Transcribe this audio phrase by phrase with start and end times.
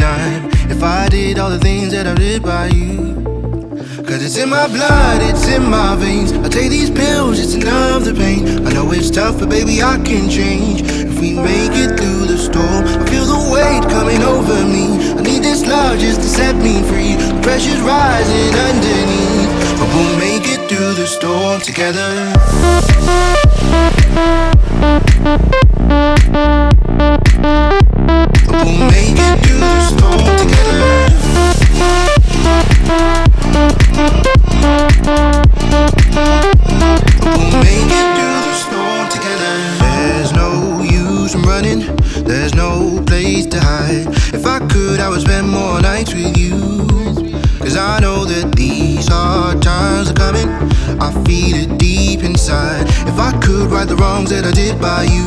[0.00, 0.48] Dime.
[0.72, 3.20] If I did all the things that I did by you.
[4.08, 6.32] Cause it's in my blood, it's in my veins.
[6.32, 8.66] I take these pills just to numb the pain.
[8.66, 10.80] I know it's tough, but baby, I can change.
[10.82, 14.86] If we make it through the storm, I feel the weight coming over me.
[15.18, 17.14] I need this love just to set me free.
[17.20, 19.52] The pressure's rising underneath.
[19.78, 22.08] But we'll make it through the storm together.
[27.42, 27.89] We'll make
[28.64, 30.80] the storm together.
[37.24, 39.52] We'll make it through the storm together.
[39.80, 44.08] There's no use in running, there's no place to hide.
[44.34, 46.58] If I could, I would spend more nights with you.
[47.60, 50.48] Cause I know that these hard times are coming.
[51.00, 52.86] I feel it deep inside.
[53.08, 55.19] If I could right the wrongs that I did by you.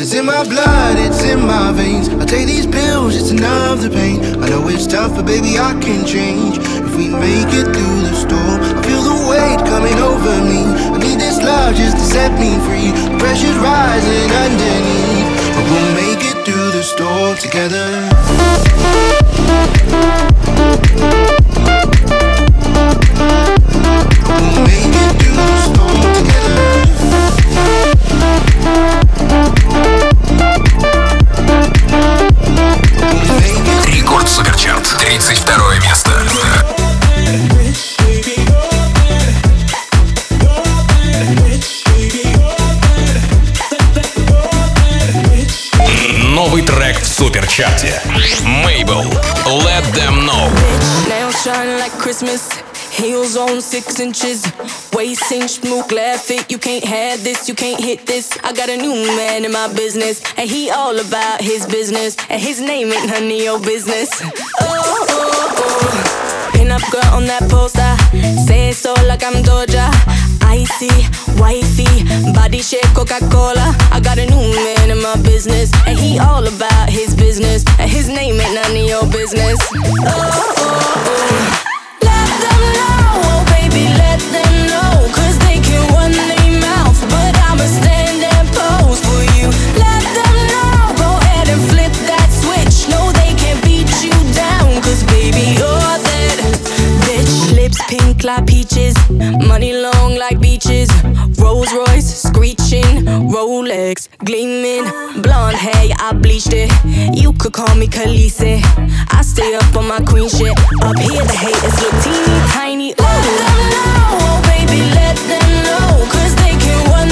[0.00, 2.08] It's in my blood, it's in my veins.
[2.08, 4.42] I take these pills to numb the pain.
[4.42, 6.56] I know it's tough, but baby, I can change.
[6.56, 10.64] If we make it through the storm, I feel the weight coming over me.
[10.88, 12.96] I need this love just to set me free.
[13.12, 15.28] The pressure's rising underneath.
[15.52, 18.09] But we'll make it through the storm together.
[53.30, 54.44] Heels on six inches.
[54.92, 56.50] Waist inch, smooth, glad fit.
[56.50, 58.36] You can't have this, you can't hit this.
[58.42, 60.20] I got a new man in my business.
[60.36, 62.16] And he all about his business.
[62.28, 64.10] And his name ain't none of your business.
[64.62, 66.50] Oh, oh, oh.
[66.54, 67.94] Pin up girl on that poster.
[68.46, 69.86] Say so like I'm Doja.
[70.42, 70.90] Icy,
[71.38, 73.76] wifey, body shape Coca-Cola.
[73.92, 75.70] I got a new man in my business.
[75.86, 77.64] And he all about his business.
[77.78, 79.58] And his name ain't none of your business.
[79.70, 80.10] Oh,
[80.56, 81.66] oh, oh.
[82.02, 82.99] Let them know,
[83.70, 84.49] baby, let them
[97.90, 100.88] pink like peaches, money long like beaches.
[101.42, 104.84] Rolls Royce screeching, Rolex gleaming.
[105.22, 106.70] Blonde hair, I bleached it.
[107.12, 108.62] You could call me Khaleesi.
[109.10, 110.56] I stay up on my queen shit.
[110.86, 112.94] Up here, the haters look teeny tiny.
[112.94, 116.06] Let them know, oh baby, let them know.
[116.14, 117.08] Cause they can run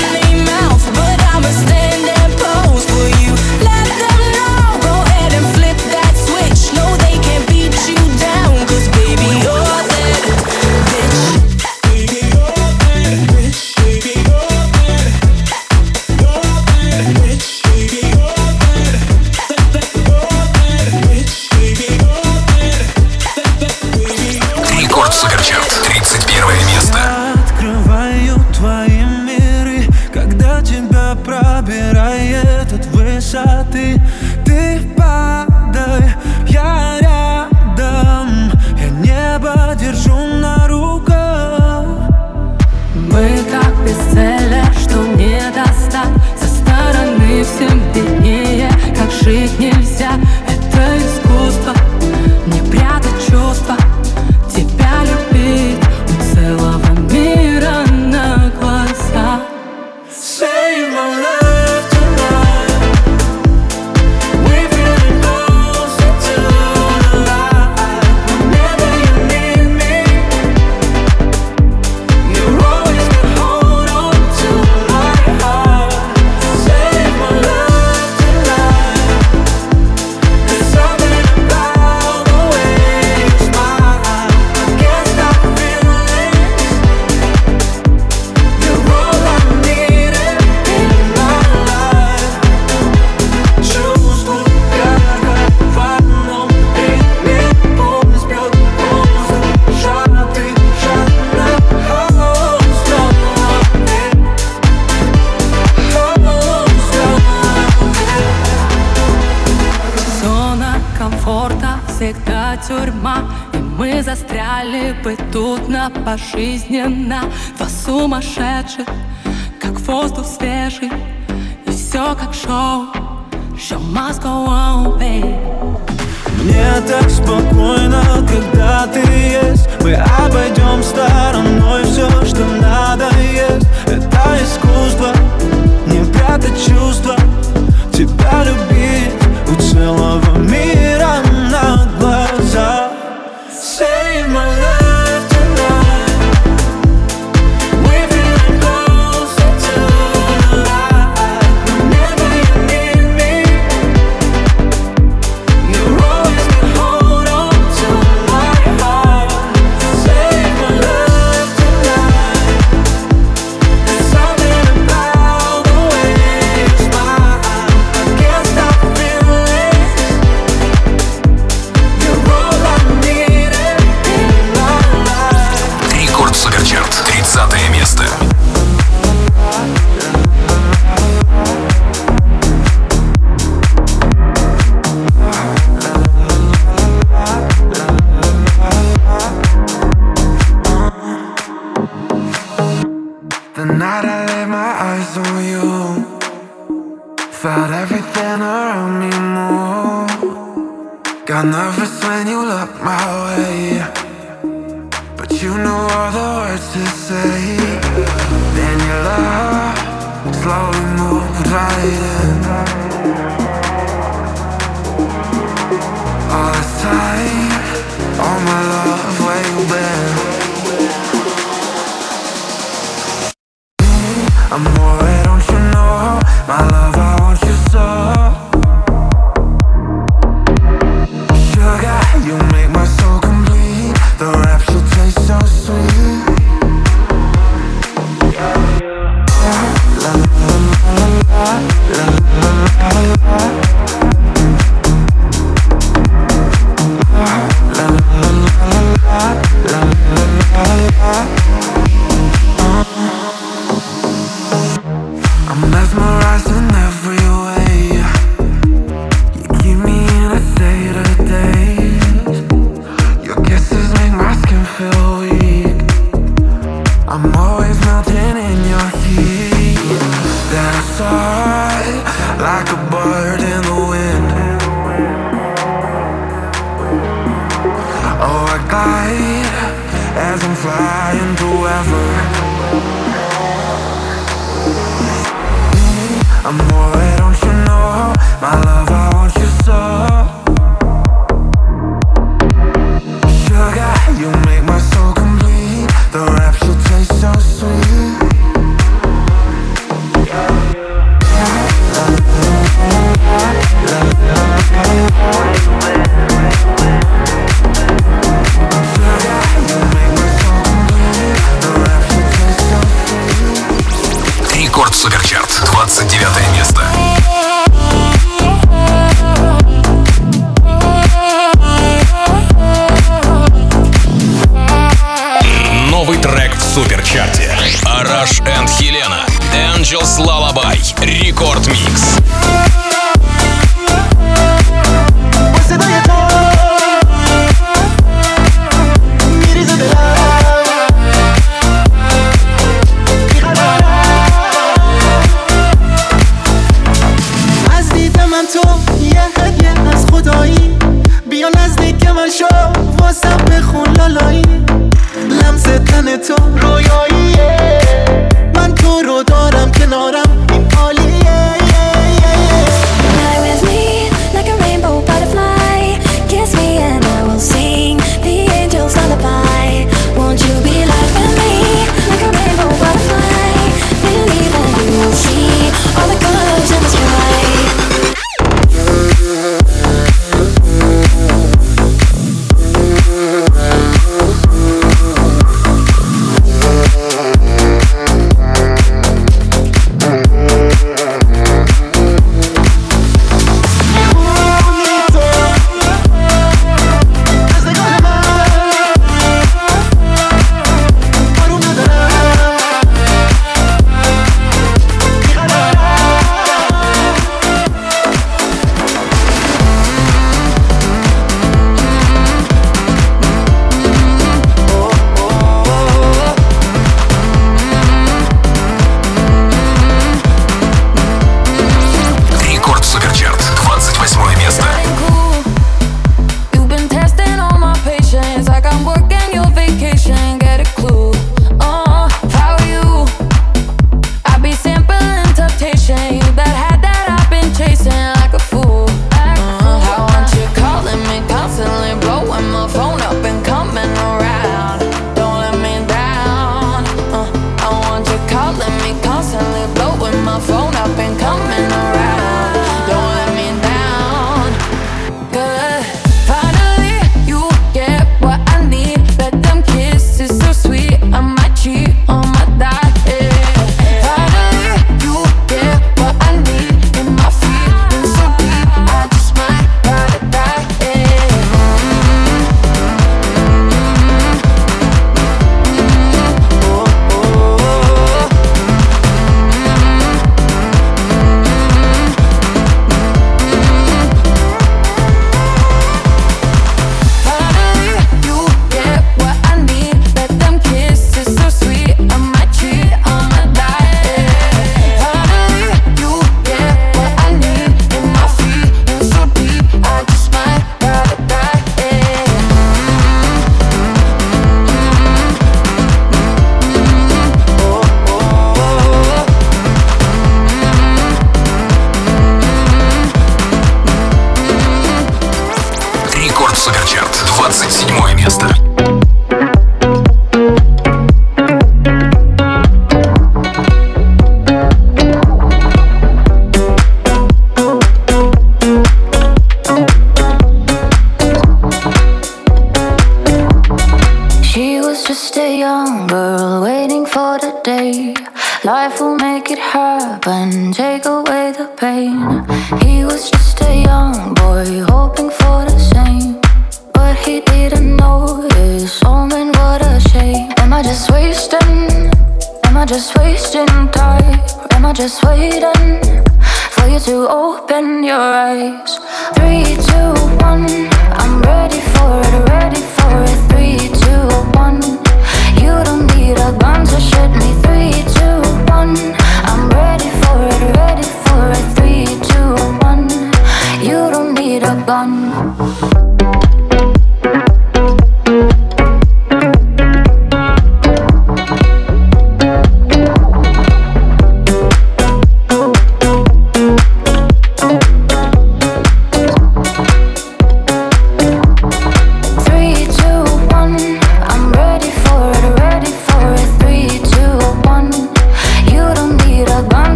[116.09, 117.23] обожизненно
[117.57, 118.87] Два сумасшедших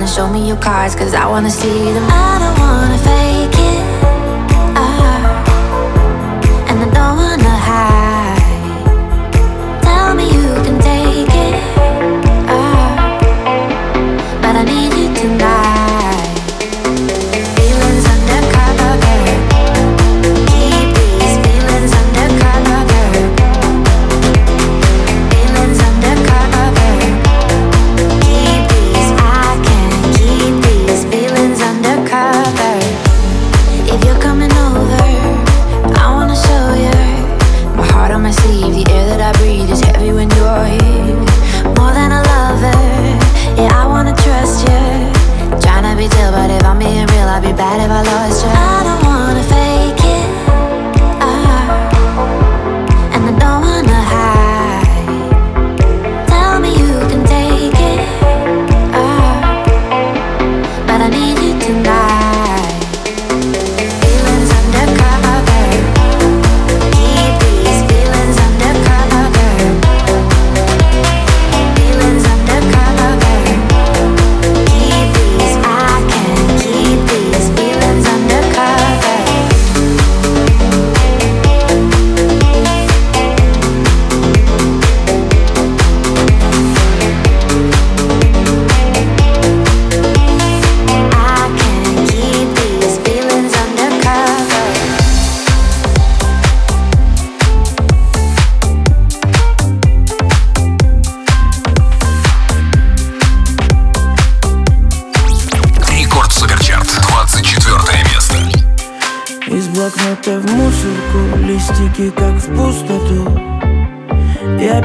[0.00, 2.06] and show me your cards, cause I wanna see them.
[2.08, 3.23] I don't wanna fade.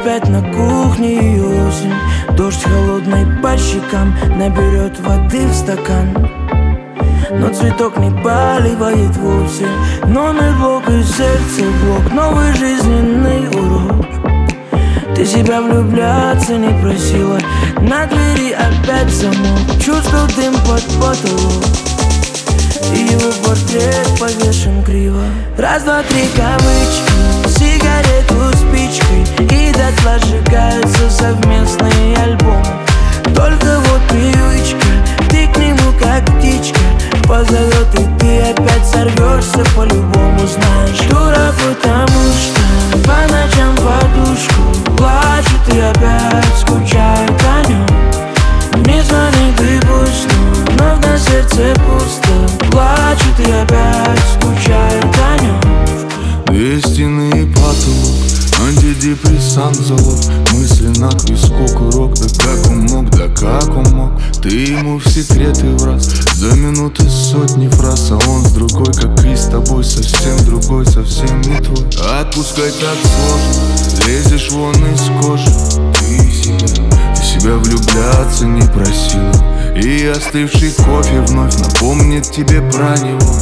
[0.10, 1.93] Опять на кухне осень.
[2.36, 6.30] Дождь холодный по щекам Наберет воды в стакан.
[7.32, 9.67] Но цветок не поливает вовсе
[10.06, 12.12] Номер блок и сердце блок.
[12.12, 14.06] Новый жизненный урок.
[15.15, 17.39] Ты себя влюбляться не просила
[17.82, 19.60] На двери опять замок.
[19.84, 21.65] Чувствую дым под потолок.
[22.95, 25.24] И его портрет повешен криво.
[25.58, 32.65] Раз, два, три кавычки Сигарету спичкой И дотла сжигаются совместные альбомы
[33.36, 34.88] Только вот привычка
[35.30, 36.80] Ты к нему как птичка.
[37.28, 45.80] Позовет И ты опять сорвешься по-любому Знаешь, дура, потому что По ночам подушку плачет И
[45.80, 47.86] опять скучает о нем
[48.84, 50.28] Не звони, ты пусть,
[50.80, 52.67] но на сердце пусто.
[52.71, 55.88] Плачет и опять скучает о нем
[56.49, 60.17] Две стены и потолок Антидепрессант залог
[60.51, 64.12] Мысленно к виску курок Да как он мог, да как он мог?
[64.41, 69.23] Ты ему в секреты в раз За минуты сотни фраз А он с другой, как
[69.25, 71.85] и с тобой Совсем другой, совсем не твой.
[72.19, 75.51] Отпускай так сложно Лезешь вон из кожи.
[75.99, 76.67] Ты себя,
[77.15, 83.34] ты себя влюбляться не просила И остывший кофе вновь напомнит тебе про него.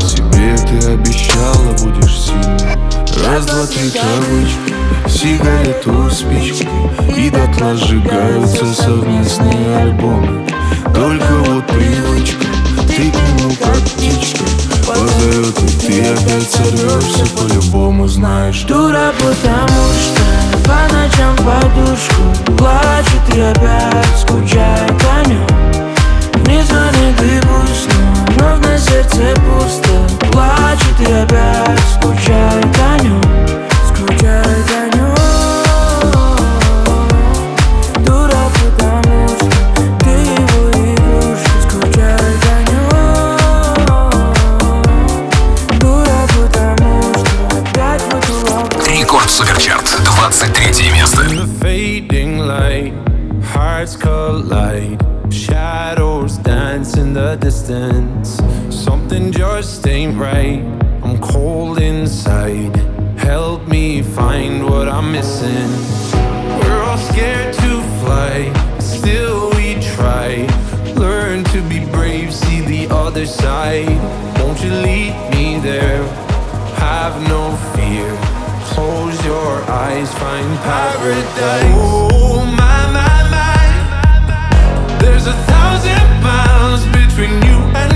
[0.00, 2.76] Себе ты обещала, будешь сильной.
[3.24, 4.74] Раз, два, три кавычки
[5.08, 6.68] Сигарету спички.
[7.16, 10.44] И дотла сжигаются совместные альбомы.
[10.92, 12.46] Только вот привычка
[12.88, 14.44] Ты к нему как птичка.
[14.84, 18.62] Позовет и ты опять сорвешься По-любому знаешь.
[18.64, 20.15] Дура, потому что
[20.66, 22.56] По ночам подушку.
[22.58, 25.46] Плачет и опять скучает о нем
[26.46, 27.88] Не звони, ты пусть,
[28.38, 30.30] но вновь на сердце пусто.
[30.32, 33.25] Плачет и опять скучает о нем
[57.66, 58.38] distance.
[58.70, 60.62] Something just ain't right.
[61.02, 62.76] I'm cold inside.
[63.18, 65.70] Help me find what I'm missing.
[66.60, 70.46] We're all scared to fly, still we try.
[70.94, 73.98] Learn to be brave, see the other side.
[74.38, 76.04] Won't you lead me there?
[76.78, 78.08] Have no fear.
[78.74, 81.74] Close your eyes, find paradise.
[81.74, 84.98] Oh my my my.
[85.00, 86.05] There's a thousand
[86.76, 87.95] miles between you and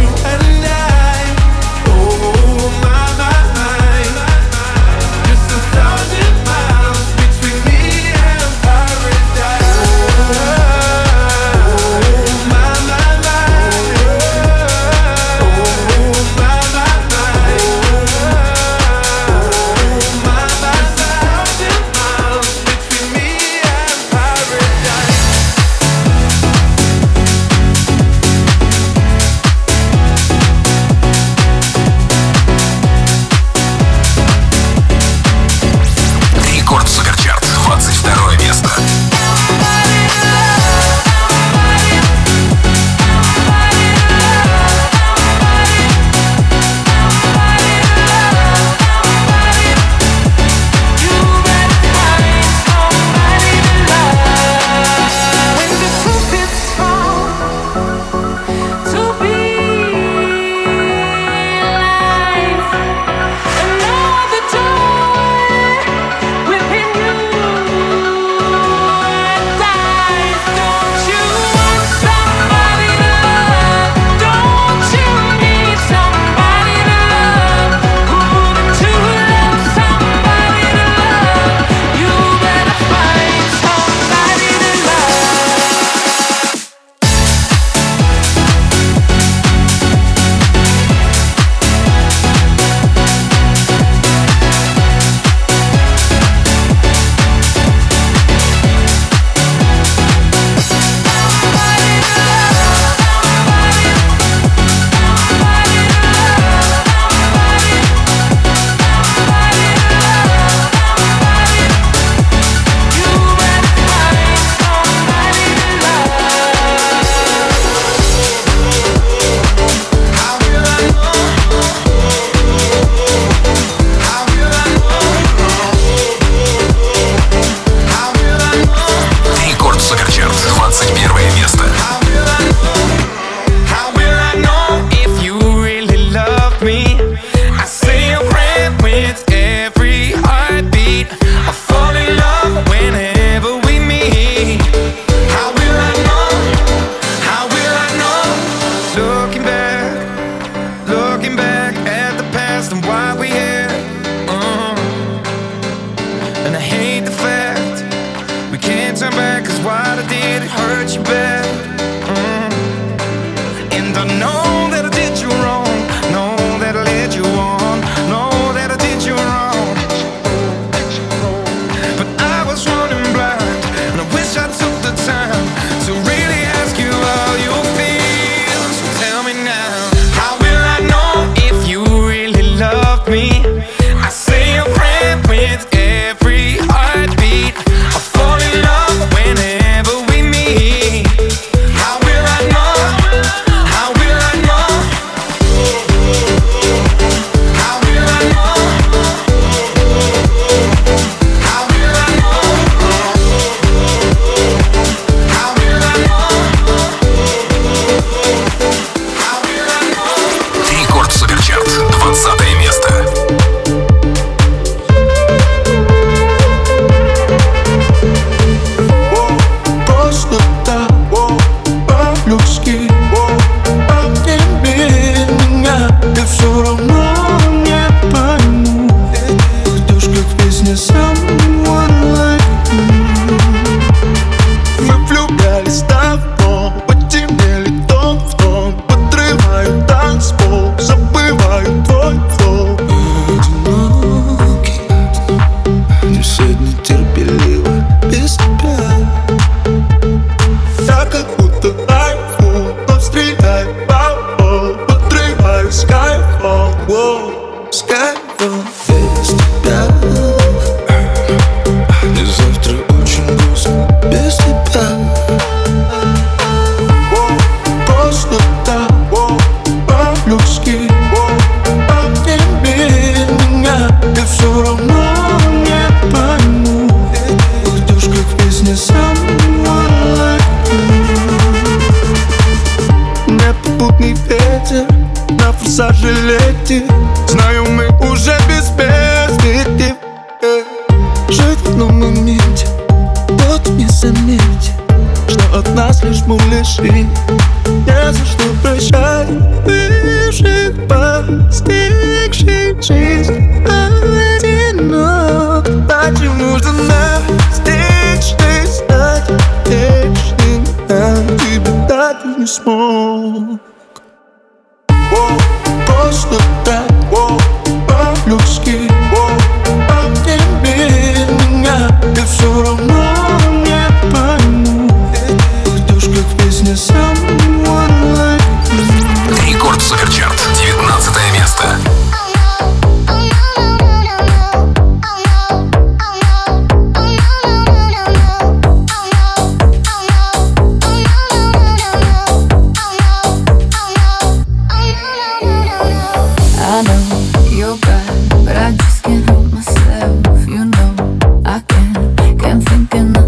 [352.87, 353.20] thinking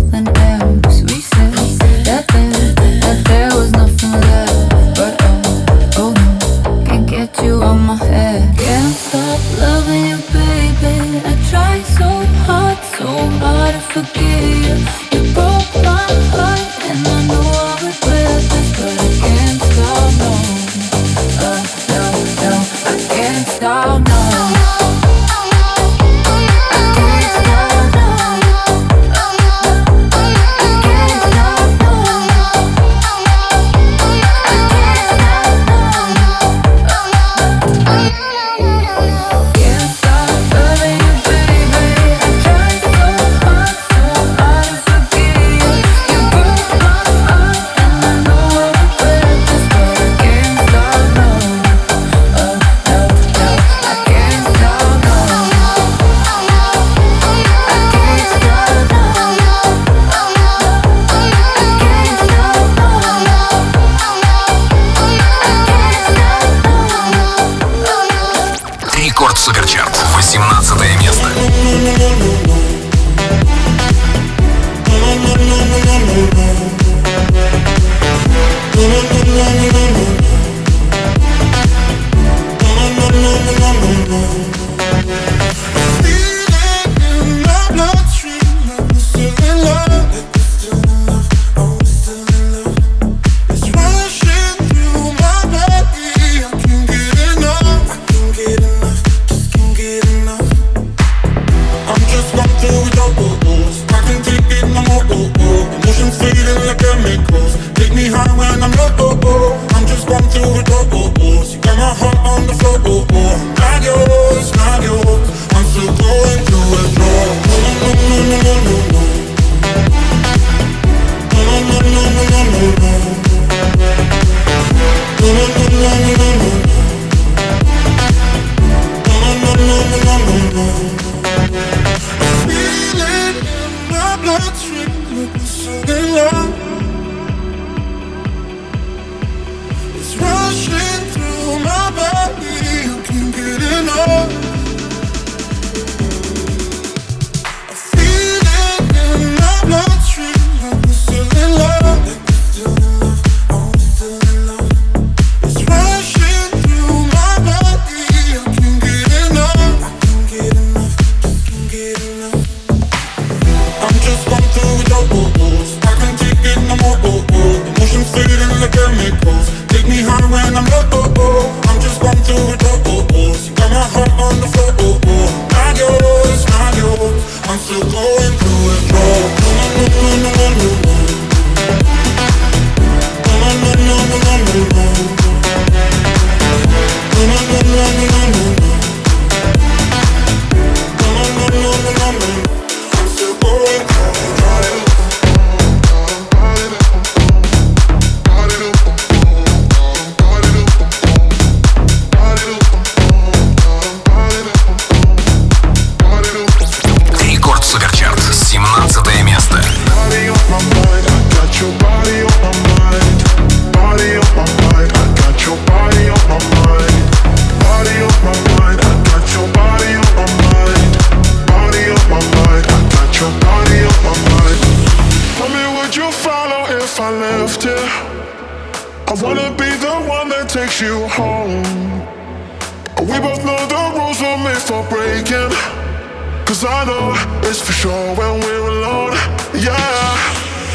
[236.86, 239.14] I it's for sure when we're alone.
[239.54, 239.72] Yeah,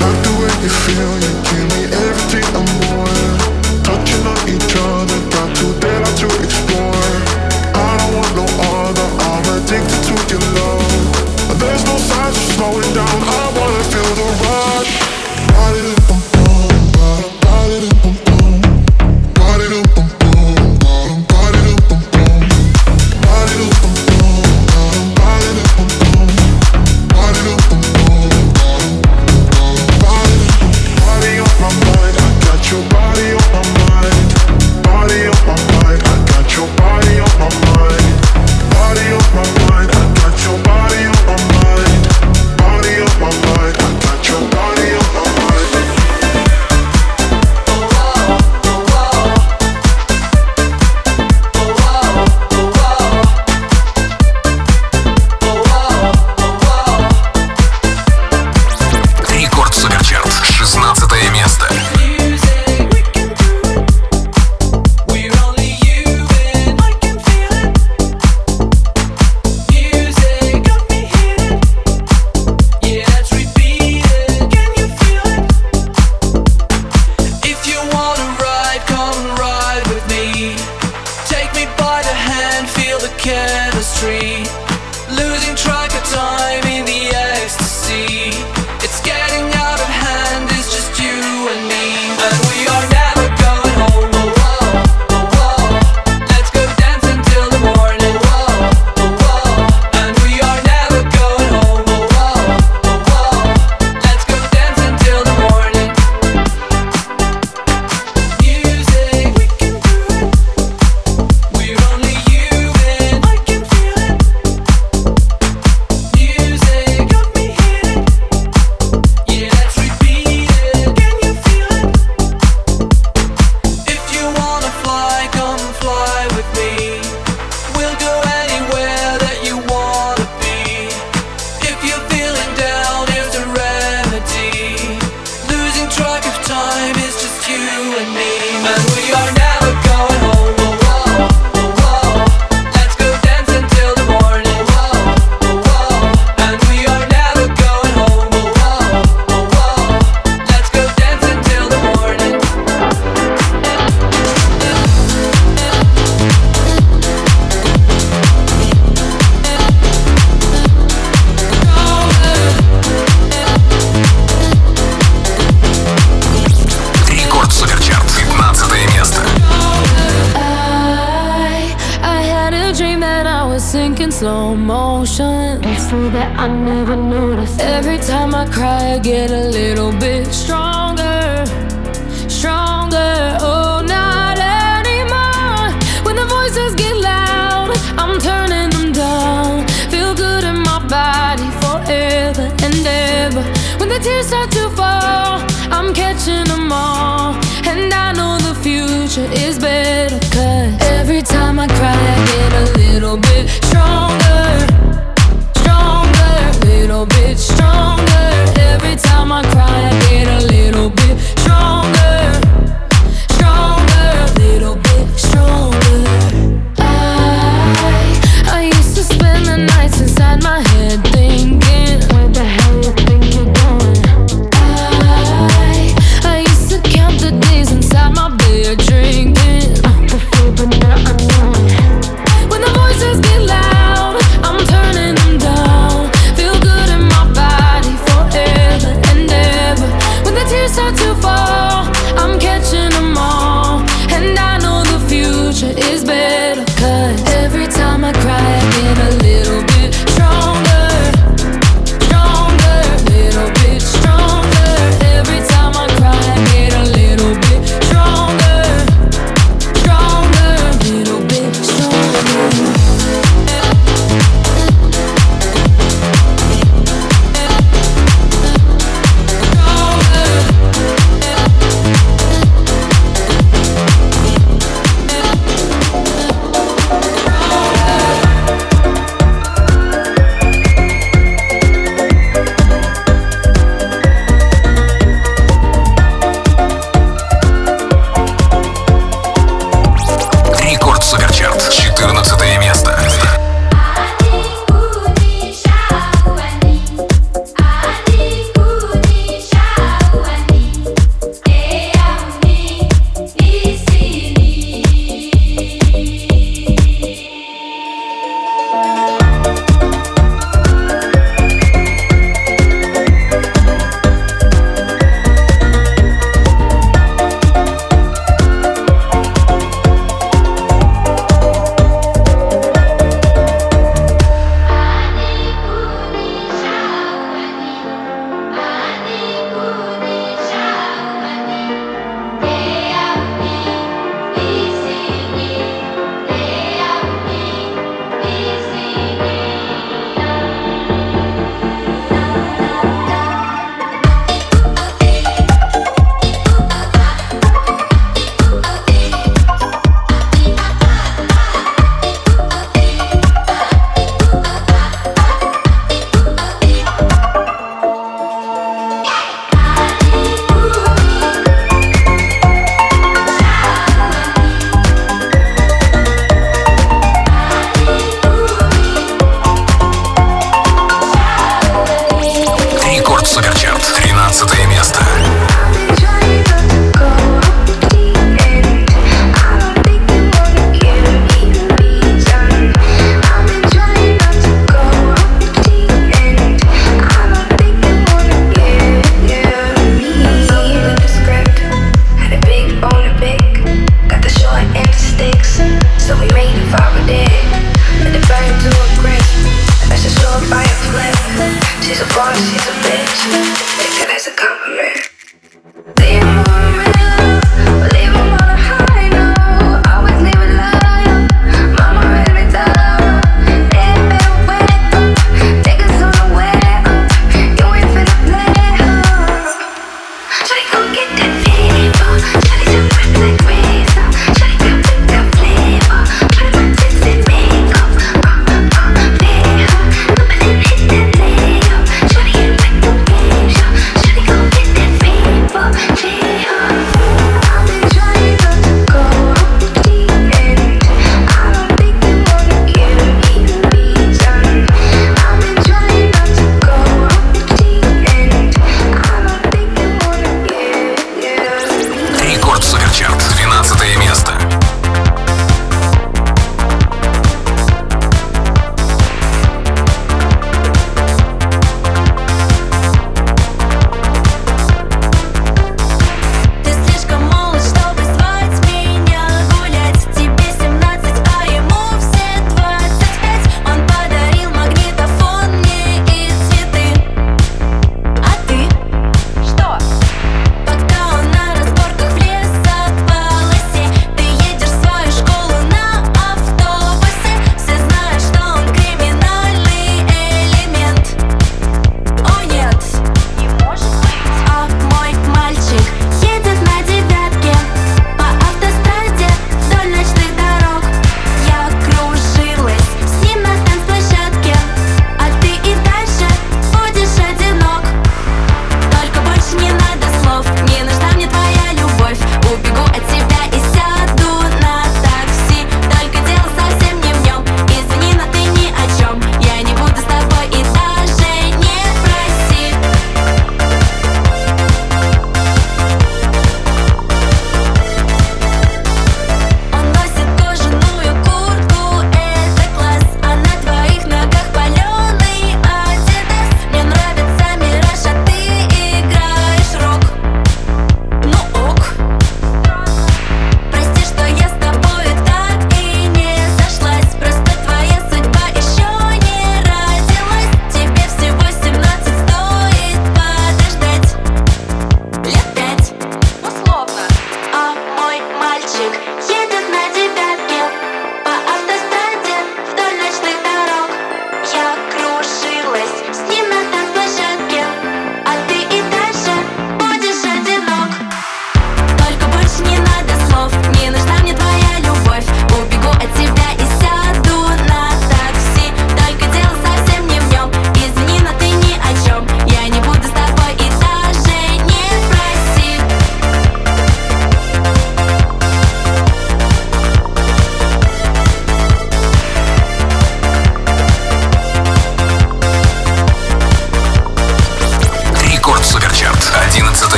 [0.00, 1.69] not the way you feel, you can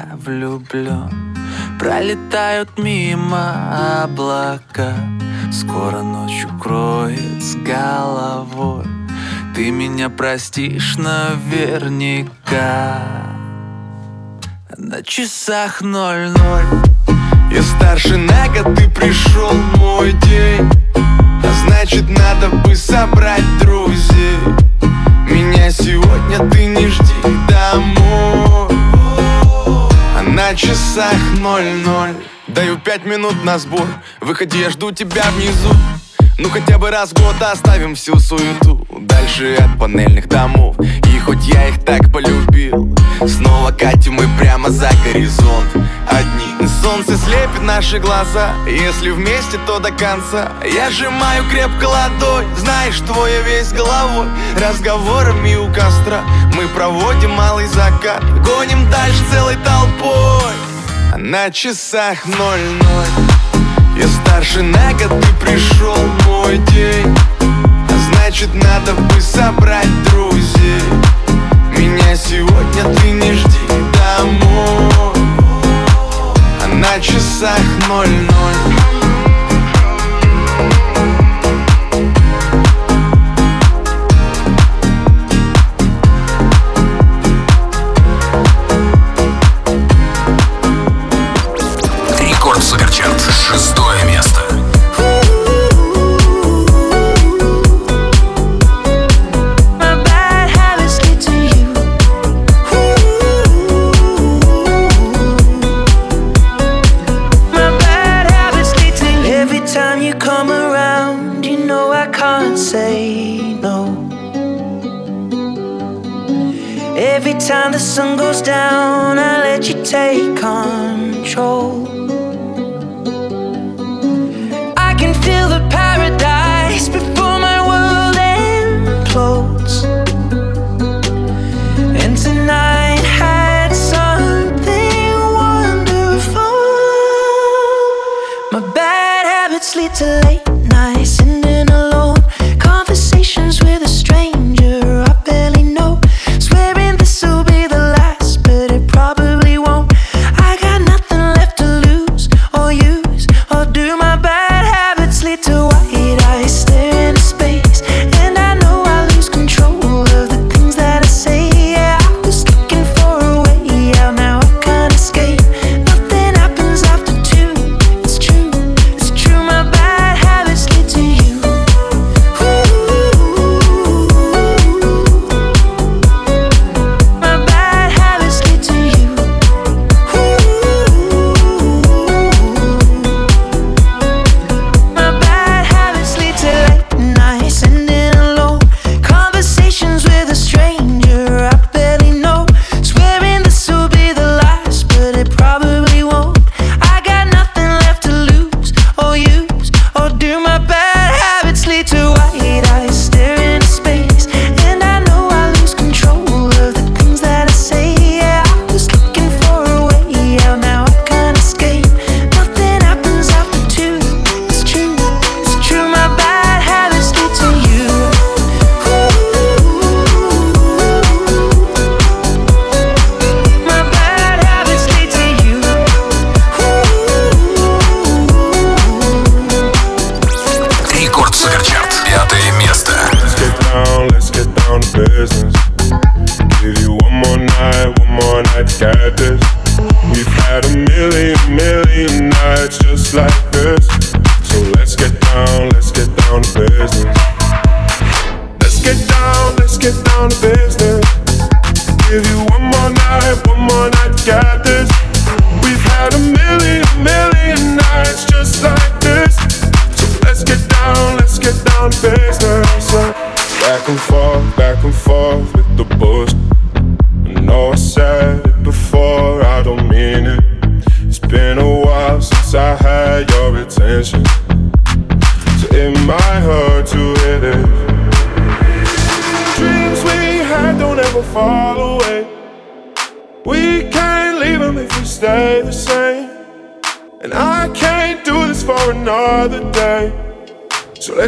[0.00, 1.36] я влюблен
[1.78, 4.94] Пролетают мимо облака
[5.52, 8.84] Скоро ночь укроет с головой.
[9.52, 13.00] Ты меня простишь наверняка.
[14.76, 16.66] На часах ноль-ноль.
[17.50, 20.70] Я старше на год, ты пришел мой день.
[20.94, 24.38] А значит надо бы собрать друзей.
[25.28, 27.12] Меня сегодня ты не жди
[27.48, 28.89] домой
[30.30, 32.14] на часах ноль-ноль.
[32.48, 33.86] Даю пять минут на сбор.
[34.20, 35.74] Выходи, я жду тебя внизу.
[36.38, 38.86] Ну хотя бы раз в год оставим всю суету.
[39.00, 40.76] Дальше от панельных домов.
[40.80, 42.96] И хоть я их так полюбил
[43.28, 45.68] Снова катим мы прямо за горизонт.
[46.08, 48.54] Одни Солнце слепит наши глаза.
[48.66, 50.52] Если вместе, то до конца.
[50.64, 52.46] Я сжимаю крепко ладонь.
[52.56, 54.26] Знаешь, твоя весь головой.
[54.58, 56.22] Разговорами у костра
[56.54, 58.24] Мы проводим малый закат.
[58.42, 60.54] Гоним дальше целой толпой.
[61.18, 63.26] На часах ноль-ноль.
[63.98, 65.96] Я старше на год, ты пришел
[66.26, 67.14] мой день.
[68.12, 70.29] Значит надо бы собрать друзей
[71.90, 75.14] Меня сегодня ты не жди домой.
[76.62, 78.79] А на часах ноль-ноль
[118.50, 120.89] down, I let you take on.
[237.20, 239.40] more night, one more night, get this.
[240.12, 243.86] We've had a million, million nights just like this.
[244.48, 247.16] So let's get down, let's get down to business.
[248.60, 250.79] Let's get down, let's get down to business.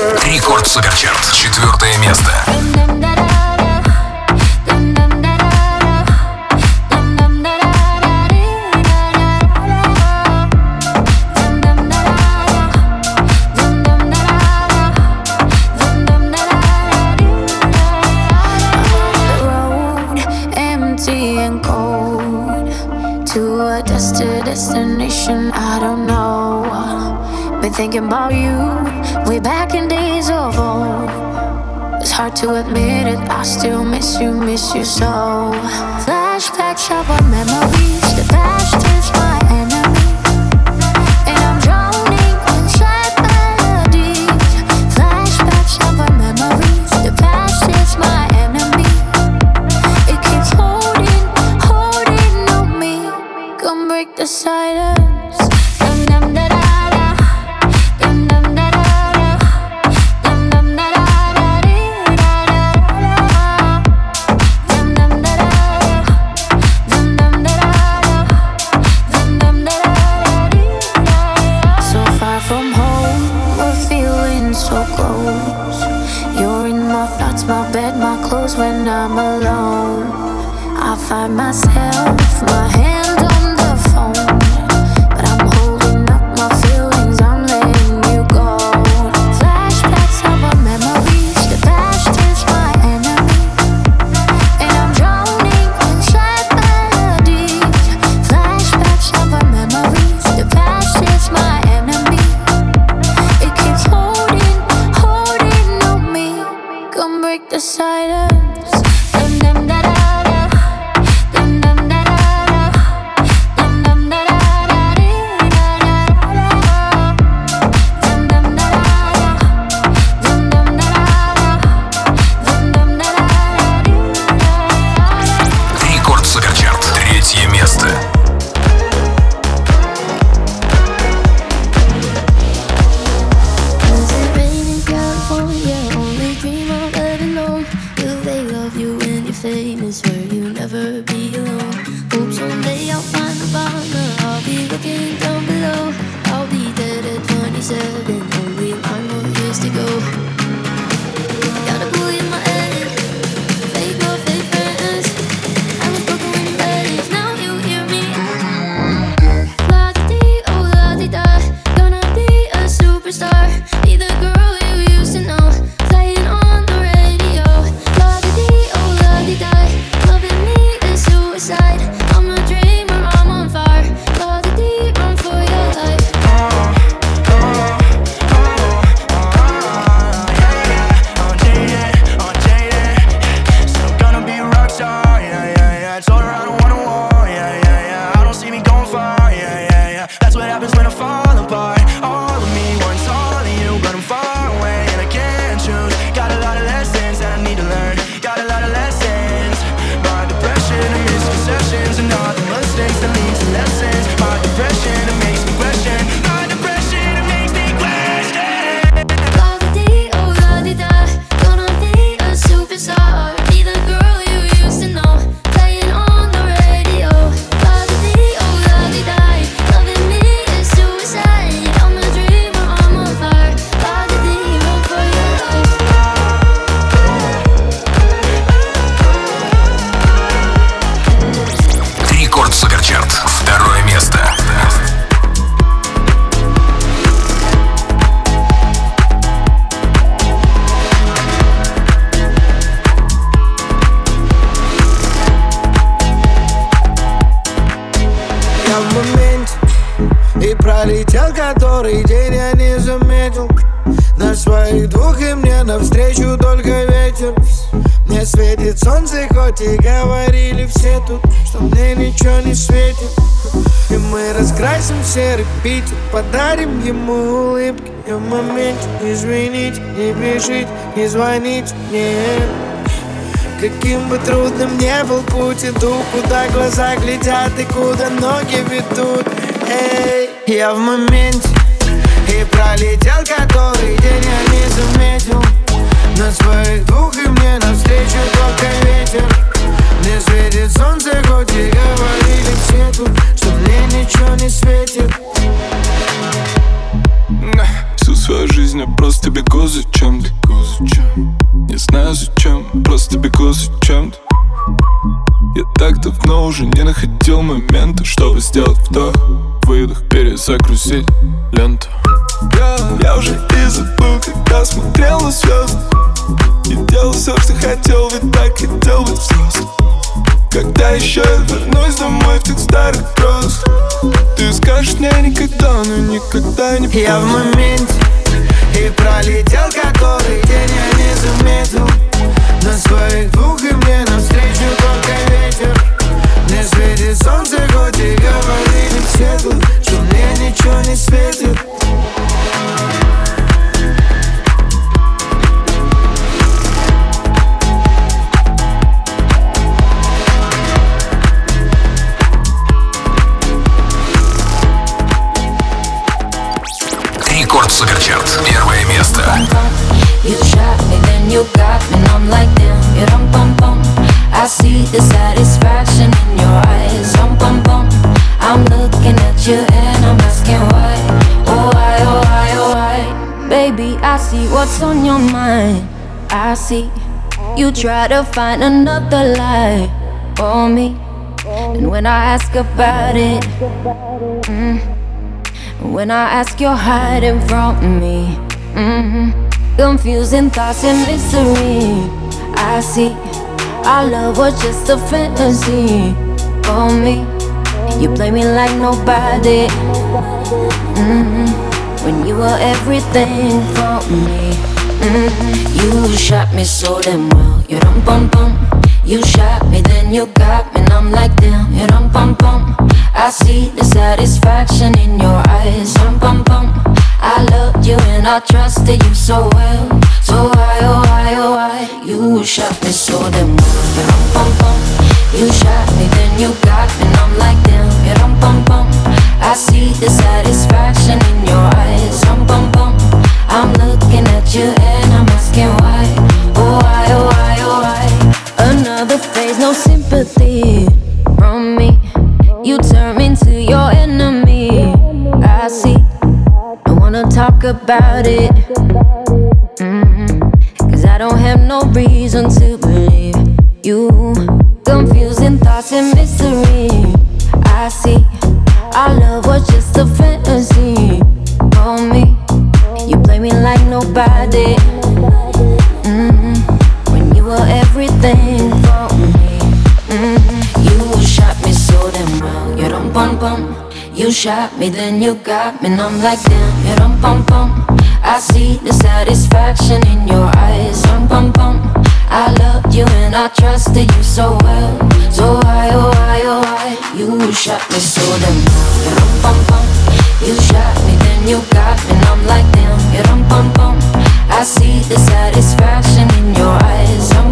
[0.00, 1.30] Рекорд Суперчарт.
[1.34, 2.32] Четвертое место.
[27.80, 28.49] thinking about you
[32.20, 33.18] hard to admit it.
[33.30, 35.52] I still miss you, miss you so.
[36.04, 38.89] Flashbacks of our memories, the past.
[149.86, 150.29] go.
[268.40, 272.14] Улыбки И в моменте извините, не бежите, не звоните мне.
[273.60, 279.26] Каким бы трудным не был путь, иду Куда глаза глядят и куда ноги ведут.
[279.68, 281.48] Эй, я в моменте
[282.28, 285.42] И пролетел который день, я не заметил.
[286.16, 289.24] На своих двух и мне навстречу только ветер.
[290.00, 295.10] Мне светит солнце, хоть и говорили все тут Что мне ничего не светит
[298.30, 300.28] свою жизнь я просто бегу за чем-то.
[301.68, 304.18] Не знаю зачем, просто бегу за чем-то.
[305.56, 309.14] Я так давно уже не находил момента Чтобы сделать вдох,
[309.64, 311.08] выдох, перезагрузить
[311.52, 311.88] ленту.
[312.56, 315.78] Я, я уже и забыл, когда смотрел на звезды.
[316.66, 319.68] И делал все, что хотел, ведь так хотел быть взрослым.
[320.52, 323.64] Когда еще я вернусь домой в тех старых грозах
[324.36, 327.94] Ты скажешь мне никогда, но никогда не помню Я в моменте
[328.74, 331.88] И пролетел который день, я не заметил
[332.62, 335.74] На своих двух и мне навстречу только ветер.
[336.48, 341.58] Мне светит солнце, хоть и говорили все тут Что мне ничего не светит
[361.30, 363.78] you got me, and I'm like damn, you dum bum bum.
[364.32, 367.88] I see the satisfaction in your eyes, um bum bum.
[368.40, 370.96] I'm looking at you and I'm asking why,
[371.46, 373.48] oh why, oh why, oh why.
[373.48, 375.88] Baby, I see what's on your mind.
[376.30, 376.90] I see
[377.56, 379.88] you try to find another lie
[380.36, 380.96] for me,
[381.46, 383.42] and when I ask about it.
[384.50, 384.80] Mm,
[385.92, 388.34] when I ask, you're hiding from me.
[388.74, 392.08] hmm Confusing thoughts and mystery.
[392.54, 393.12] I see
[393.84, 396.14] our love was just a fantasy
[396.64, 397.24] for me.
[398.00, 399.66] You play me like nobody.
[401.00, 401.46] hmm
[402.04, 404.52] When you were everything for me.
[405.00, 405.30] hmm
[405.80, 407.64] You shot me so damn well.
[407.68, 408.52] You dum bum bum.
[409.04, 411.72] You shot me, then you got me, and I'm like damn.
[411.72, 412.76] You dum bum bum.
[413.14, 415.94] I see the satisfaction in your eyes.
[415.94, 416.79] Bum bum bum.
[417.40, 419.88] I loved you and I trusted you so well.
[420.20, 422.02] So why, oh why, oh why?
[422.04, 423.80] You shot me so damn well.
[423.96, 424.76] Dum bum bum.
[425.32, 427.88] You shot me, then you got me, and I'm like damn.
[428.18, 428.86] Dum bum bum.
[429.40, 432.20] I see the satisfaction in your eyes.
[432.26, 432.92] Bum bum bum.
[433.48, 436.04] I'm looking at you and I'm asking why.
[436.60, 438.04] Oh why, oh why, oh why?
[438.68, 440.86] Another phase, no sympathy
[441.38, 441.98] from me.
[442.62, 443.29] You turn me
[447.40, 448.50] talk about it.
[449.80, 450.90] Mm-hmm.
[450.90, 453.34] Cause I don't have no reason to believe
[453.82, 454.34] you.
[454.84, 456.90] Confusing thoughts and mystery.
[457.64, 458.20] I see.
[458.92, 461.20] Our love was just a fantasy
[461.72, 462.36] for me.
[463.08, 464.76] You play me like nobody.
[466.04, 466.56] Mm-hmm.
[467.10, 469.56] When you were everything for me.
[470.12, 470.60] Mm-hmm.
[470.84, 472.78] You shot me so damn well.
[472.78, 473.79] You don't bum bum.
[474.20, 477.86] You shot me, then you got me, and I'm like damn, yeah, dum pum pum.
[478.22, 481.80] I see the satisfaction in your eyes, dum pum pum.
[482.28, 484.92] I loved you and I trusted you so well,
[485.32, 489.86] so why oh why oh why you shot me so damn, yeah, dum pum pum.
[490.44, 493.96] You shot me, then you got me, and I'm like damn, yeah, dum pum pum.
[494.52, 497.49] I see the satisfaction in your eyes, dum